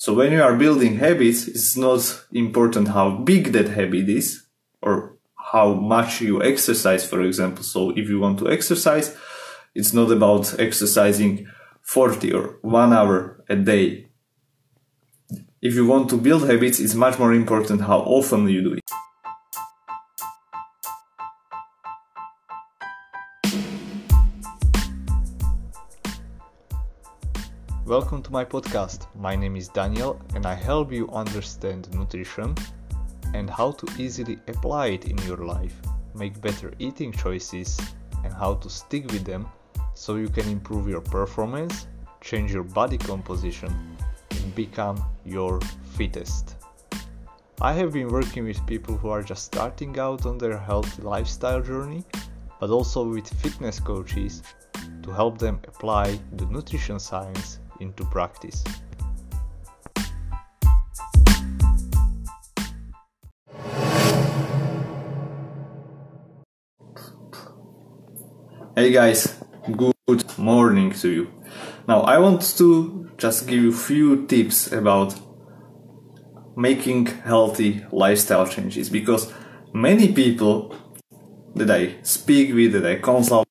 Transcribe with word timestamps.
So 0.00 0.14
when 0.14 0.32
you 0.32 0.42
are 0.42 0.56
building 0.56 0.96
habits, 0.96 1.46
it's 1.46 1.76
not 1.76 2.24
important 2.32 2.88
how 2.88 3.10
big 3.10 3.52
that 3.52 3.68
habit 3.68 4.08
is 4.08 4.46
or 4.80 5.18
how 5.52 5.74
much 5.74 6.22
you 6.22 6.42
exercise, 6.42 7.04
for 7.04 7.20
example. 7.20 7.62
So 7.62 7.90
if 7.90 8.08
you 8.08 8.18
want 8.18 8.38
to 8.38 8.50
exercise, 8.50 9.14
it's 9.74 9.92
not 9.92 10.10
about 10.10 10.58
exercising 10.58 11.46
40 11.82 12.32
or 12.32 12.58
one 12.62 12.94
hour 12.94 13.44
a 13.46 13.56
day. 13.56 14.06
If 15.60 15.74
you 15.74 15.84
want 15.84 16.08
to 16.08 16.16
build 16.16 16.48
habits, 16.48 16.80
it's 16.80 16.94
much 16.94 17.18
more 17.18 17.34
important 17.34 17.82
how 17.82 17.98
often 17.98 18.48
you 18.48 18.62
do 18.62 18.72
it. 18.72 18.99
Welcome 27.90 28.22
to 28.22 28.30
my 28.30 28.44
podcast. 28.44 29.08
My 29.16 29.34
name 29.34 29.56
is 29.56 29.66
Daniel 29.66 30.20
and 30.36 30.46
I 30.46 30.54
help 30.54 30.92
you 30.92 31.10
understand 31.10 31.92
nutrition 31.92 32.54
and 33.34 33.50
how 33.50 33.72
to 33.72 34.00
easily 34.00 34.38
apply 34.46 34.86
it 34.94 35.06
in 35.06 35.18
your 35.26 35.38
life, 35.38 35.74
make 36.14 36.40
better 36.40 36.72
eating 36.78 37.10
choices, 37.10 37.80
and 38.22 38.32
how 38.32 38.54
to 38.54 38.70
stick 38.70 39.10
with 39.10 39.24
them 39.24 39.48
so 39.94 40.14
you 40.14 40.28
can 40.28 40.48
improve 40.48 40.88
your 40.88 41.00
performance, 41.00 41.88
change 42.20 42.52
your 42.52 42.62
body 42.62 42.96
composition, 42.96 43.96
and 44.30 44.54
become 44.54 45.04
your 45.24 45.58
fittest. 45.96 46.54
I 47.60 47.72
have 47.72 47.92
been 47.92 48.06
working 48.06 48.44
with 48.44 48.64
people 48.68 48.96
who 48.96 49.08
are 49.08 49.24
just 49.24 49.46
starting 49.46 49.98
out 49.98 50.26
on 50.26 50.38
their 50.38 50.56
healthy 50.56 51.02
lifestyle 51.02 51.60
journey, 51.60 52.04
but 52.60 52.70
also 52.70 53.02
with 53.02 53.28
fitness 53.42 53.80
coaches 53.80 54.44
to 55.02 55.10
help 55.10 55.38
them 55.38 55.58
apply 55.66 56.20
the 56.36 56.46
nutrition 56.46 57.00
science 57.00 57.58
into 57.80 58.04
practice. 58.04 58.62
Hey 68.76 68.92
guys, 68.92 69.34
good 69.76 70.38
morning 70.38 70.92
to 70.92 71.08
you. 71.08 71.30
Now 71.88 72.00
I 72.02 72.18
want 72.18 72.40
to 72.58 73.10
just 73.18 73.46
give 73.46 73.62
you 73.62 73.72
few 73.72 74.26
tips 74.26 74.72
about 74.72 75.14
making 76.56 77.06
healthy 77.06 77.84
lifestyle 77.90 78.46
changes 78.46 78.88
because 78.88 79.32
many 79.74 80.12
people 80.12 80.74
that 81.54 81.70
I 81.70 81.96
speak 82.02 82.54
with, 82.54 82.72
that 82.72 82.86
I 82.86 82.96
consult 82.96 83.48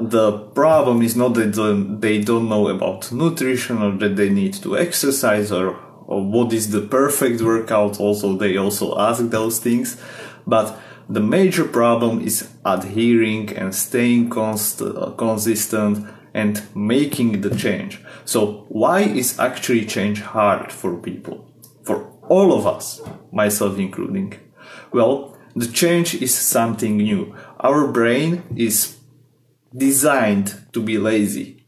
the 0.00 0.38
problem 0.54 1.02
is 1.02 1.16
not 1.16 1.34
that 1.34 1.98
they 2.00 2.20
don't 2.20 2.48
know 2.48 2.68
about 2.68 3.10
nutrition 3.10 3.82
or 3.82 3.96
that 3.98 4.14
they 4.16 4.30
need 4.30 4.54
to 4.54 4.78
exercise 4.78 5.50
or, 5.50 5.76
or 6.06 6.24
what 6.24 6.52
is 6.52 6.70
the 6.70 6.82
perfect 6.82 7.42
workout. 7.42 7.98
Also, 7.98 8.36
they 8.36 8.56
also 8.56 8.96
ask 8.98 9.28
those 9.30 9.58
things. 9.58 10.00
But 10.46 10.78
the 11.08 11.20
major 11.20 11.64
problem 11.64 12.20
is 12.20 12.48
adhering 12.64 13.56
and 13.56 13.74
staying 13.74 14.30
const- 14.30 14.82
consistent 15.16 16.06
and 16.32 16.62
making 16.76 17.40
the 17.40 17.54
change. 17.56 18.00
So 18.24 18.66
why 18.68 19.00
is 19.00 19.38
actually 19.40 19.84
change 19.86 20.20
hard 20.20 20.70
for 20.70 20.96
people? 20.96 21.50
For 21.82 22.08
all 22.28 22.52
of 22.52 22.66
us, 22.66 23.00
myself 23.32 23.78
including. 23.78 24.34
Well, 24.92 25.36
the 25.56 25.66
change 25.66 26.14
is 26.14 26.34
something 26.34 26.98
new. 26.98 27.34
Our 27.58 27.88
brain 27.88 28.44
is 28.54 28.97
designed 29.76 30.66
to 30.72 30.82
be 30.82 30.98
lazy. 30.98 31.64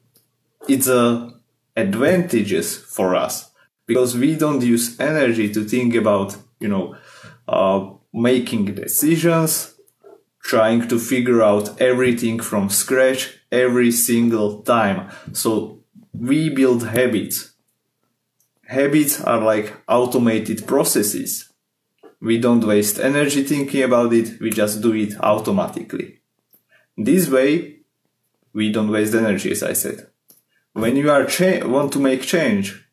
It's 0.69 0.89
a 0.89 1.35
advantages 1.77 2.77
for 2.77 3.15
us 3.15 3.51
because 3.87 4.17
we 4.17 4.37
don't 4.37 4.63
use 4.63 4.99
energy 5.01 5.53
to 5.53 5.65
think 5.65 5.95
about, 5.95 6.37
you 6.59 6.69
know, 6.69 6.97
uh, 7.49 7.91
making 8.13 8.67
decisions, 8.75 9.75
trying 10.43 10.87
to 10.89 10.99
figure 10.99 11.43
out 11.43 11.81
everything 11.81 12.41
from 12.41 12.69
scratch 12.69 13.39
every 13.51 13.91
single 13.91 14.63
time. 14.63 15.11
So 15.33 15.81
we 16.13 16.49
build 16.51 16.87
habits. 16.87 17.53
Habits 18.67 19.21
are 19.23 19.41
like 19.41 19.77
automated 19.89 20.67
processes. 20.67 21.51
We 22.21 22.39
don't 22.39 22.65
waste 22.65 23.01
energy 23.01 23.43
thinking 23.43 23.83
about 23.83 24.13
it. 24.13 24.41
We 24.41 24.51
just 24.51 24.83
do 24.83 24.93
it 24.93 25.15
automatically. 25.21 26.21
This 26.97 27.29
way, 27.29 27.80
we 28.53 28.73
don't 28.73 28.91
waste 28.91 29.15
energy, 29.15 29.51
as 29.51 29.63
I 29.63 29.73
said. 29.73 30.09
When 30.73 30.97
you 30.97 31.11
are 31.11 31.27
cha- 31.27 31.67
want 31.67 31.93
to 31.93 31.99
make 31.99 32.23
change, 32.23 32.89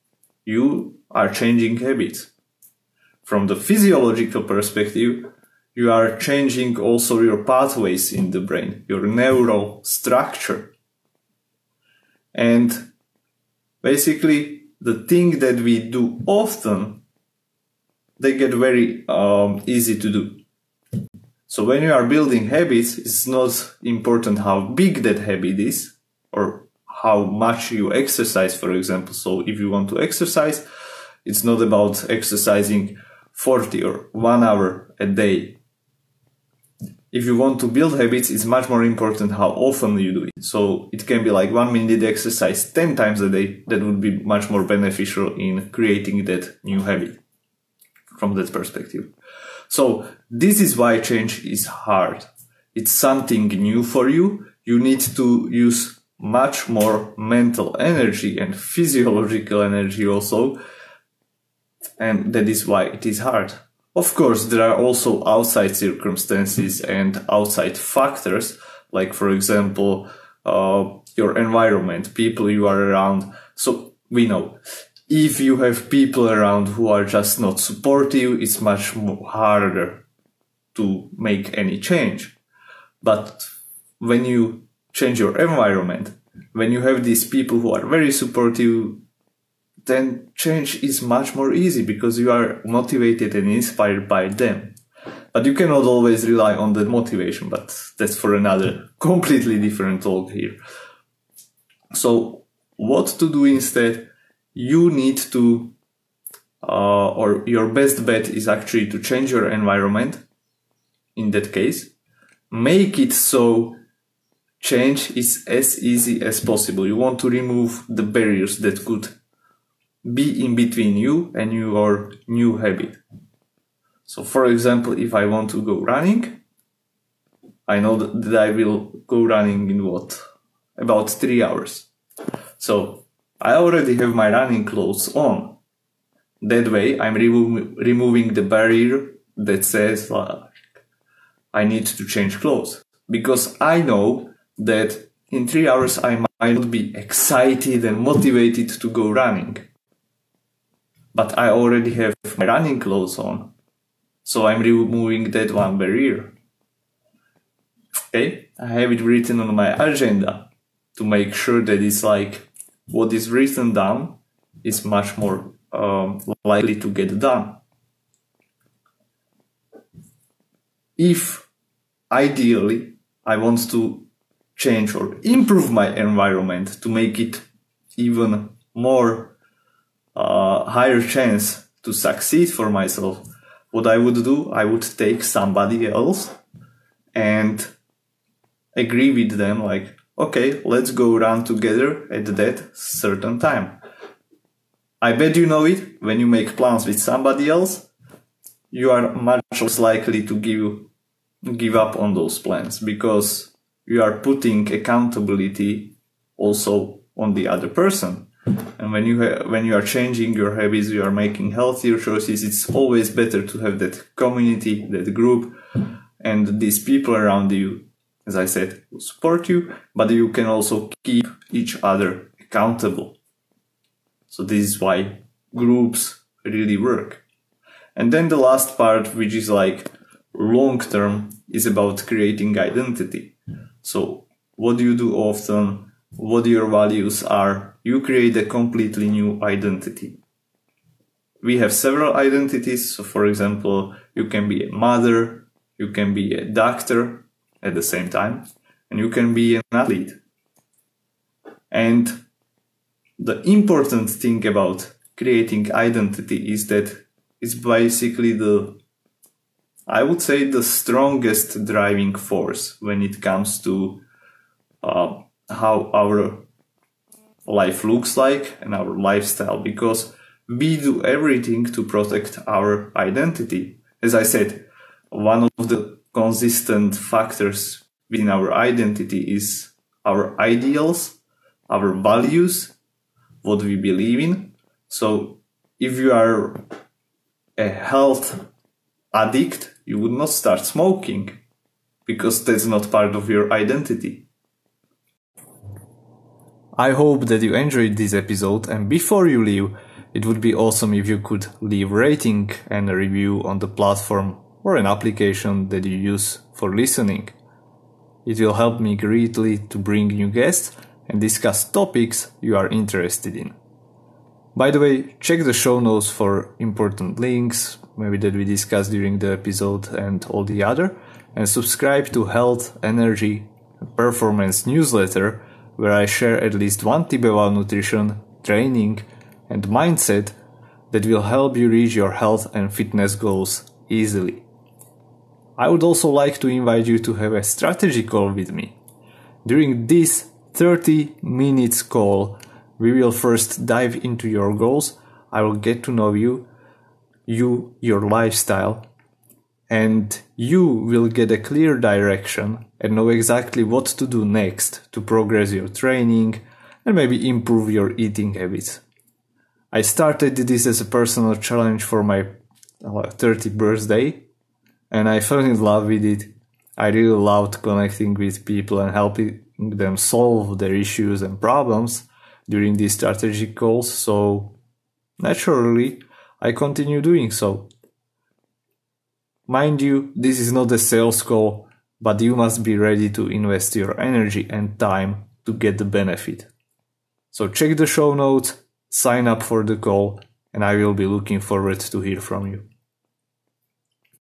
you 0.46 1.00
are 1.12 1.30
changing 1.30 1.78
habits. 1.78 2.32
From 3.24 3.48
the 3.48 3.56
physiological 3.56 4.44
perspective, 4.44 5.26
you 5.76 5.92
are 5.92 6.18
changing 6.18 6.80
also 6.80 7.22
your 7.22 7.44
pathways 7.44 8.12
in 8.12 8.32
the 8.32 8.42
brain, 8.42 8.86
your 8.88 9.06
neural 9.06 9.84
structure. 9.84 10.74
And 12.34 12.94
basically, 13.82 14.64
the 14.82 15.06
thing 15.06 15.40
that 15.40 15.60
we 15.60 15.80
do 15.80 16.22
often, 16.26 17.04
they 18.20 18.38
get 18.38 18.54
very 18.54 19.06
um, 19.08 19.62
easy 19.68 20.00
to 20.00 20.12
do. 20.12 20.42
So 21.48 21.64
when 21.64 21.82
you 21.82 21.94
are 21.94 22.06
building 22.06 22.50
habits, 22.50 22.98
it's 22.98 23.26
not 23.26 23.76
important 23.82 24.40
how 24.40 24.60
big 24.62 25.04
that 25.04 25.20
habit 25.20 25.60
is 25.60 25.96
or 26.34 26.68
how 27.04 27.24
much 27.24 27.72
you 27.72 27.94
exercise, 27.94 28.56
for 28.58 28.74
example. 28.74 29.14
So 29.14 29.42
if 29.42 29.58
you 29.58 29.70
want 29.70 29.90
to 29.90 30.02
exercise, 30.02 30.68
it's 31.24 31.46
not 31.46 31.62
about 31.62 32.10
exercising 32.10 32.98
40 33.32 33.84
or 33.84 34.10
one 34.12 34.44
hour 34.44 34.94
a 35.00 35.06
day. 35.06 35.58
If 37.14 37.24
you 37.24 37.38
want 37.38 37.62
to 37.62 37.68
build 37.68 37.98
habits, 37.98 38.30
it's 38.30 38.44
much 38.44 38.68
more 38.68 38.84
important 38.84 39.32
how 39.32 39.52
often 39.52 39.98
you 39.98 40.14
do 40.14 40.24
it. 40.26 40.44
So 40.44 40.90
it 40.92 41.08
can 41.08 41.24
be 41.24 41.32
like 41.32 41.52
one 41.52 41.72
minute 41.72 42.04
exercise 42.04 42.74
10 42.74 42.98
times 42.98 43.22
a 43.22 43.30
day. 43.30 43.64
That 43.68 43.82
would 43.82 44.02
be 44.02 44.20
much 44.20 44.50
more 44.50 44.66
beneficial 44.66 45.34
in 45.40 45.70
creating 45.70 46.26
that 46.26 46.58
new 46.64 46.82
habit 46.82 47.20
from 48.20 48.34
that 48.36 48.52
perspective. 48.52 49.14
So 49.70 50.08
this 50.30 50.62
is 50.62 50.78
why 50.78 51.00
change 51.00 51.46
is 51.46 51.66
hard. 51.66 52.26
It's 52.76 52.92
something 52.92 53.48
new 53.48 53.84
for 53.84 54.10
you. 54.10 54.48
You 54.64 54.80
need 54.80 55.02
to 55.02 55.50
use 55.52 56.00
much 56.20 56.68
more 56.68 57.14
mental 57.18 57.76
energy 57.80 58.38
and 58.38 58.56
physiological 58.56 59.62
energy 59.62 60.08
also. 60.08 60.60
And 62.00 62.34
that 62.34 62.50
is 62.50 62.68
why 62.68 62.86
it 62.86 63.06
is 63.06 63.20
hard. 63.20 63.54
Of 63.96 64.14
course, 64.14 64.46
there 64.46 64.62
are 64.62 64.78
also 64.78 65.26
outside 65.26 65.76
circumstances 65.76 66.82
and 66.82 67.26
outside 67.30 67.78
factors, 67.78 68.60
like 68.92 69.14
for 69.14 69.30
example, 69.32 70.10
uh, 70.46 70.90
your 71.16 71.38
environment, 71.38 72.14
people 72.14 72.50
you 72.50 72.68
are 72.68 72.80
around. 72.80 73.34
So 73.56 73.96
we 74.12 74.28
know 74.28 74.60
if 75.10 75.40
you 75.40 75.58
have 75.58 75.90
people 75.90 76.30
around 76.30 76.68
who 76.70 76.88
are 76.90 77.06
just 77.06 77.40
not 77.40 77.60
supportive, 77.60 78.42
it's 78.42 78.62
much 78.62 78.92
harder 78.92 80.06
to 80.76 81.10
make 81.18 81.58
any 81.58 81.80
change. 81.80 82.38
But 83.02 83.48
when 84.00 84.26
you 84.26 84.68
change 84.94 85.20
your 85.20 85.38
environment, 85.38 86.12
when 86.54 86.72
you 86.72 86.82
have 86.82 87.04
these 87.04 87.26
people 87.26 87.60
who 87.60 87.74
are 87.74 87.86
very 87.86 88.12
supportive, 88.12 88.96
then 89.86 90.30
change 90.36 90.84
is 90.84 91.02
much 91.02 91.36
more 91.36 91.54
easy 91.54 91.84
because 91.84 92.20
you 92.20 92.32
are 92.32 92.62
motivated 92.66 93.34
and 93.34 93.50
inspired 93.50 94.08
by 94.08 94.28
them. 94.28 94.76
But 95.32 95.46
you 95.46 95.54
cannot 95.54 95.84
always 95.84 96.28
rely 96.28 96.56
on 96.56 96.74
that 96.74 96.90
motivation, 96.90 97.48
but 97.48 97.68
that's 97.98 98.18
for 98.18 98.36
another 98.36 98.90
completely 99.00 99.60
different 99.60 100.04
talk 100.04 100.32
here. 100.32 100.58
So 101.94 102.44
what 102.76 103.08
to 103.20 103.32
do 103.32 103.46
instead? 103.46 104.10
You 104.58 104.90
need 104.90 105.18
to, 105.18 105.72
uh, 106.64 107.10
or 107.12 107.44
your 107.46 107.70
best 107.70 108.06
bet 108.08 108.28
is 108.28 108.48
actually 108.48 108.88
to 108.88 109.00
change 109.00 109.30
your 109.32 109.50
environment. 109.52 110.26
In 111.16 111.30
that 111.32 111.54
case, 111.54 111.92
make 112.50 112.98
it 112.98 113.14
so 113.14 113.76
change 114.60 115.12
is 115.16 115.46
as 115.48 115.84
easy 115.84 116.24
as 116.24 116.40
possible. 116.40 116.88
You 116.88 116.96
want 116.96 117.20
to 117.20 117.30
remove 117.30 117.86
the 117.88 118.02
barriers 118.02 118.58
that 118.60 118.84
could 118.84 119.08
be 120.04 120.44
in 120.44 120.56
between 120.56 120.98
you 120.98 121.32
and 121.36 121.54
your 121.54 122.14
new 122.28 122.58
habit. 122.58 122.98
So 124.06 124.24
for 124.24 124.46
example, 124.46 124.98
if 124.98 125.14
I 125.14 125.28
want 125.28 125.52
to 125.52 125.62
go 125.62 125.82
running, 125.82 126.42
I 127.68 127.80
know 127.80 127.96
that 127.98 128.36
I 128.42 128.52
will 128.52 128.80
go 129.06 129.24
running 129.24 129.70
in 129.70 129.86
what? 129.86 130.20
About 130.78 131.12
three 131.12 131.44
hours. 131.44 131.90
So 132.58 133.07
I 133.42 133.54
already 133.56 133.96
have 133.96 134.14
my 134.16 134.30
running 134.32 134.66
clothes 134.66 135.16
on. 135.16 135.58
That 136.42 136.72
way, 136.72 137.00
I'm 137.00 137.16
remo- 137.16 137.74
removing 137.78 138.34
the 138.34 138.44
barrier 138.44 139.12
that 139.38 139.66
says 139.66 140.12
uh, 140.12 140.48
I 141.54 141.66
need 141.66 141.86
to 141.88 142.06
change 142.06 142.40
clothes. 142.40 142.84
Because 143.10 143.56
I 143.62 143.82
know 143.82 144.34
that 144.58 145.10
in 145.30 145.48
three 145.48 145.68
hours 145.68 145.98
I 146.04 146.18
might 146.40 146.54
not 146.56 146.72
be 146.72 146.96
excited 146.96 147.86
and 147.86 148.00
motivated 148.00 148.70
to 148.82 148.90
go 148.90 149.10
running. 149.12 149.58
but 151.14 151.38
I 151.38 151.50
already 151.50 151.94
have 151.96 152.14
my 152.38 152.46
running 152.46 152.80
clothes 152.80 153.20
on. 153.20 153.54
So 154.24 154.48
I'm 154.48 154.62
removing 154.62 155.32
that 155.32 155.52
one 155.52 155.78
barrier. 155.78 156.34
Okay, 158.14 158.50
I 158.60 158.68
have 158.68 158.92
it 158.92 159.02
written 159.02 159.40
on 159.40 159.56
my 159.56 159.70
agenda 159.84 160.50
to 160.98 161.04
make 161.06 161.34
sure 161.34 161.62
that 161.62 161.82
it's 161.82 162.04
like 162.04 162.47
what 162.90 163.14
is 163.14 163.30
written 163.30 163.74
down 163.74 164.18
is 164.64 164.86
much 164.86 165.18
more 165.18 165.54
um, 165.72 166.22
likely 166.44 166.76
to 166.76 166.90
get 166.90 167.20
done. 167.20 167.58
If 170.98 171.48
ideally 172.12 172.94
I 173.26 173.38
want 173.38 173.70
to 173.72 174.08
change 174.56 174.96
or 174.96 175.18
improve 175.24 175.72
my 175.72 175.96
environment 175.96 176.82
to 176.82 176.90
make 176.90 177.20
it 177.20 177.42
even 177.98 178.50
more 178.74 179.38
uh, 180.16 180.64
higher 180.66 181.02
chance 181.02 181.68
to 181.84 181.94
succeed 181.94 182.48
for 182.48 182.70
myself, 182.70 183.28
what 183.72 183.86
I 183.86 183.98
would 183.98 184.24
do, 184.24 184.52
I 184.52 184.66
would 184.66 184.82
take 184.82 185.24
somebody 185.24 185.88
else 185.88 186.34
and 187.14 187.66
agree 188.76 189.12
with 189.12 189.38
them 189.38 189.64
like, 189.64 189.96
okay, 190.18 190.62
let's 190.64 190.92
go 190.92 191.18
run 191.18 191.44
together 191.44 192.12
at 192.12 192.26
that 192.38 192.76
certain 192.76 193.40
time. 193.40 193.82
I 195.02 195.14
bet 195.14 195.36
you 195.36 195.46
know 195.46 195.66
it. 195.66 196.02
When 196.02 196.20
you 196.20 196.28
make 196.28 196.58
plans 196.58 196.86
with 196.88 197.00
somebody 197.00 197.50
else, 197.50 197.90
you 198.72 198.92
are 198.92 199.14
much 199.14 199.44
less 199.62 199.80
likely 199.80 200.26
to 200.26 200.36
give 200.40 200.80
give 201.56 201.76
up 201.76 201.96
on 201.96 202.14
those 202.14 202.40
plans 202.40 202.80
because 202.80 203.56
you 203.86 204.02
are 204.04 204.18
putting 204.20 204.72
accountability 204.74 205.96
also 206.36 207.00
on 207.16 207.36
the 207.36 207.48
other 207.48 207.70
person. 207.70 208.28
And 208.80 208.92
when 208.92 209.06
you 209.06 209.22
ha- 209.22 209.48
when 209.48 209.66
you 209.66 209.76
are 209.76 209.82
changing 209.82 210.34
your 210.34 210.56
habits, 210.56 210.90
you 210.90 211.04
are 211.04 211.12
making 211.12 211.52
healthier 211.52 212.00
choices. 212.00 212.44
It's 212.44 212.70
always 212.70 213.10
better 213.10 213.46
to 213.46 213.60
have 213.60 213.80
that 213.80 214.16
community, 214.16 214.88
that 214.92 215.14
group, 215.14 215.54
and 216.20 216.60
these 216.60 216.84
people 216.84 217.16
around 217.16 217.52
you. 217.52 217.87
As 218.28 218.36
I 218.36 218.46
said, 218.46 218.84
will 218.92 219.00
support 219.00 219.50
you, 219.50 219.74
but 219.96 220.10
you 220.10 220.30
can 220.30 220.46
also 220.46 220.90
keep 221.04 221.26
each 221.52 221.78
other 221.82 222.30
accountable. 222.40 223.18
So 224.28 224.44
this 224.44 224.66
is 224.66 224.82
why 224.82 225.20
groups 225.56 226.22
really 226.44 226.78
work. 226.78 227.24
And 227.96 228.12
then 228.12 228.28
the 228.28 228.38
last 228.38 228.78
part, 228.78 229.16
which 229.16 229.34
is 229.34 229.50
like 229.50 229.90
long 230.34 230.80
term, 230.80 231.30
is 231.50 231.66
about 231.66 232.06
creating 232.06 232.60
identity. 232.60 233.38
So 233.82 234.26
what 234.56 234.78
do 234.78 234.84
you 234.84 234.96
do 234.96 235.16
often? 235.16 235.92
What 236.12 236.46
your 236.46 236.68
values 236.68 237.24
are? 237.24 237.78
you 237.88 238.02
create 238.02 238.36
a 238.36 238.44
completely 238.44 239.10
new 239.10 239.42
identity. 239.42 240.20
We 241.42 241.58
have 241.60 241.72
several 241.72 242.16
identities. 242.16 242.94
So 242.94 243.02
for 243.02 243.26
example, 243.26 243.96
you 244.14 244.26
can 244.26 244.50
be 244.50 244.68
a 244.68 244.72
mother, 244.74 245.48
you 245.78 245.94
can 245.94 246.14
be 246.14 246.34
a 246.34 246.44
doctor 246.44 247.24
at 247.62 247.76
the 247.76 247.82
same 247.82 248.10
time, 248.10 248.46
and 248.90 249.00
you 249.00 249.10
can 249.10 249.34
be 249.34 249.56
an 249.56 249.64
athlete. 249.72 250.14
And 251.72 252.26
the 253.20 253.42
important 253.42 254.10
thing 254.10 254.46
about 254.46 254.94
creating 255.16 255.74
identity 255.74 256.52
is 256.52 256.68
that 256.68 256.96
it's 257.42 257.56
basically 257.56 258.34
the 258.34 258.80
I 259.90 260.04
would 260.04 260.22
say 260.22 260.44
the 260.44 260.64
strongest 260.64 261.64
driving 261.66 262.14
force 262.14 262.76
when 262.82 263.02
it 263.02 263.22
comes 263.22 263.62
to 263.62 264.02
uh, 264.84 265.22
how 265.50 265.90
our 265.94 266.40
life 267.46 267.86
looks 267.86 268.18
like 268.18 268.58
and 268.62 268.76
our 268.76 268.98
lifestyle 268.98 269.60
because 269.60 270.14
we 270.50 270.76
do 270.76 271.04
everything 271.04 271.66
to 271.66 271.84
protect 271.84 272.38
our 272.48 272.92
identity. 272.98 273.80
As 274.04 274.14
I 274.14 274.24
said, 274.24 274.66
one 275.10 275.48
of 275.58 275.70
the 275.70 275.97
consistent 276.18 276.96
factors 276.96 277.84
within 278.10 278.28
our 278.28 278.52
identity 278.52 279.22
is 279.36 279.74
our 280.04 280.24
ideals, 280.42 281.20
our 281.70 281.94
values, 281.94 282.74
what 283.44 283.62
we 283.62 283.76
believe 283.76 284.20
in. 284.20 284.52
So 284.88 285.38
if 285.80 285.94
you 286.00 286.12
are 286.12 286.60
a 287.56 287.70
health 287.70 288.48
addict, 289.14 289.76
you 289.86 290.00
would 290.00 290.12
not 290.12 290.30
start 290.30 290.62
smoking 290.66 291.38
because 292.08 292.44
that's 292.44 292.66
not 292.66 292.90
part 292.90 293.16
of 293.16 293.30
your 293.30 293.54
identity. 293.54 294.26
I 296.80 296.94
hope 296.94 297.28
that 297.28 297.44
you 297.44 297.54
enjoyed 297.54 297.96
this 297.96 298.16
episode 298.16 298.68
and 298.70 298.90
before 298.90 299.28
you 299.28 299.46
leave, 299.46 299.70
it 300.16 300.26
would 300.26 300.42
be 300.42 300.56
awesome 300.56 300.96
if 300.96 301.08
you 301.08 301.20
could 301.20 301.46
leave 301.62 301.92
rating 301.92 302.50
and 302.72 302.90
a 302.90 302.96
review 302.96 303.44
on 303.44 303.60
the 303.60 303.68
platform 303.68 304.38
or 304.68 304.76
an 304.76 304.86
application 304.86 305.70
that 305.70 305.86
you 305.86 305.96
use 305.96 306.40
for 306.54 306.76
listening. 306.76 307.30
It 308.26 308.38
will 308.42 308.56
help 308.56 308.82
me 308.82 308.98
greatly 308.98 309.60
to 309.70 309.78
bring 309.78 310.10
new 310.10 310.30
guests 310.30 310.76
and 311.08 311.22
discuss 311.22 311.64
topics 311.72 312.32
you 312.42 312.58
are 312.58 312.68
interested 312.68 313.38
in. 313.38 313.54
By 314.58 314.72
the 314.72 314.82
way, 314.82 315.16
check 315.22 315.46
the 315.46 315.54
show 315.54 315.80
notes 315.80 316.10
for 316.10 316.54
important 316.60 317.18
links, 317.18 317.78
maybe 317.96 318.18
that 318.18 318.36
we 318.36 318.44
discussed 318.44 318.92
during 318.92 319.20
the 319.20 319.32
episode 319.32 319.88
and 319.88 320.26
all 320.26 320.44
the 320.44 320.64
other, 320.64 320.98
and 321.34 321.48
subscribe 321.48 322.12
to 322.12 322.26
Health, 322.26 322.78
Energy, 322.84 323.46
Performance 323.96 324.68
newsletter 324.68 325.42
where 325.78 325.94
I 325.94 326.08
share 326.08 326.44
at 326.44 326.56
least 326.56 326.84
one 326.84 327.06
about 327.10 327.54
nutrition, 327.54 328.20
training, 328.44 329.00
and 329.50 329.66
mindset 329.70 330.34
that 330.92 331.06
will 331.06 331.22
help 331.22 331.56
you 331.56 331.70
reach 331.70 331.96
your 331.96 332.12
health 332.12 332.54
and 332.54 332.74
fitness 332.74 333.16
goals 333.16 333.72
easily. 333.88 334.44
I 335.58 335.70
would 335.70 335.82
also 335.82 336.10
like 336.10 336.40
to 336.40 336.48
invite 336.48 336.86
you 336.86 337.00
to 337.00 337.16
have 337.16 337.34
a 337.34 337.44
strategy 337.44 338.04
call 338.04 338.32
with 338.32 338.52
me. 338.52 338.76
During 339.46 339.88
this 339.88 340.30
30 340.54 341.16
minutes 341.24 341.82
call, 341.82 342.38
we 342.78 342.92
will 342.92 343.12
first 343.12 343.66
dive 343.66 343.96
into 344.04 344.30
your 344.30 344.54
goals. 344.56 345.00
I 345.32 345.42
will 345.42 345.56
get 345.56 345.84
to 345.84 345.92
know 345.92 346.14
you, 346.14 346.48
you, 347.26 347.76
your 347.80 348.08
lifestyle, 348.08 348.86
and 349.68 350.22
you 350.36 350.66
will 350.68 351.08
get 351.08 351.32
a 351.32 351.40
clear 351.40 351.78
direction 351.78 352.66
and 352.80 352.96
know 352.96 353.10
exactly 353.10 353.64
what 353.64 353.86
to 353.86 354.06
do 354.06 354.26
next 354.26 354.92
to 354.92 355.02
progress 355.02 355.52
your 355.52 355.68
training 355.68 356.42
and 356.86 356.96
maybe 356.96 357.28
improve 357.28 357.72
your 357.72 357.92
eating 357.98 358.36
habits. 358.36 358.80
I 359.74 359.82
started 359.82 360.36
this 360.36 360.68
as 360.68 360.80
a 360.82 360.86
personal 360.86 361.36
challenge 361.36 361.84
for 361.84 362.04
my 362.04 362.22
uh, 362.86 363.10
30th 363.10 363.58
birthday 363.58 364.27
and 364.92 365.10
I 365.10 365.20
fell 365.20 365.40
in 365.40 365.60
love 365.60 365.88
with 365.88 366.06
it. 366.06 366.24
I 366.78 366.88
really 366.88 367.18
loved 367.18 367.62
connecting 367.62 368.14
with 368.14 368.46
people 368.46 368.80
and 368.80 368.92
helping 368.92 369.44
them 369.58 369.98
solve 369.98 370.60
their 370.60 370.74
issues 370.74 371.22
and 371.22 371.42
problems 371.42 372.08
during 372.50 372.78
these 372.78 372.94
strategic 372.94 373.56
calls. 373.56 373.92
So 373.92 374.60
naturally, 375.20 376.02
I 376.40 376.52
continue 376.52 377.02
doing 377.02 377.32
so. 377.32 377.70
Mind 379.48 379.82
you, 379.82 380.12
this 380.16 380.40
is 380.40 380.52
not 380.52 380.72
a 380.72 380.78
sales 380.78 381.22
call, 381.24 381.68
but 382.00 382.22
you 382.22 382.36
must 382.36 382.64
be 382.64 382.78
ready 382.78 383.10
to 383.10 383.28
invest 383.28 383.76
your 383.76 384.00
energy 384.00 384.46
and 384.50 384.78
time 384.78 385.26
to 385.46 385.54
get 385.54 385.78
the 385.78 385.86
benefit. 385.86 386.48
So 387.32 387.48
check 387.48 387.78
the 387.78 387.88
show 387.88 388.14
notes, 388.14 388.62
sign 388.90 389.28
up 389.28 389.42
for 389.42 389.64
the 389.64 389.78
call, 389.78 390.22
and 390.54 390.64
I 390.64 390.76
will 390.76 390.94
be 390.94 391.06
looking 391.06 391.40
forward 391.40 391.80
to 391.80 392.02
hear 392.02 392.20
from 392.22 392.48
you. 392.48 392.70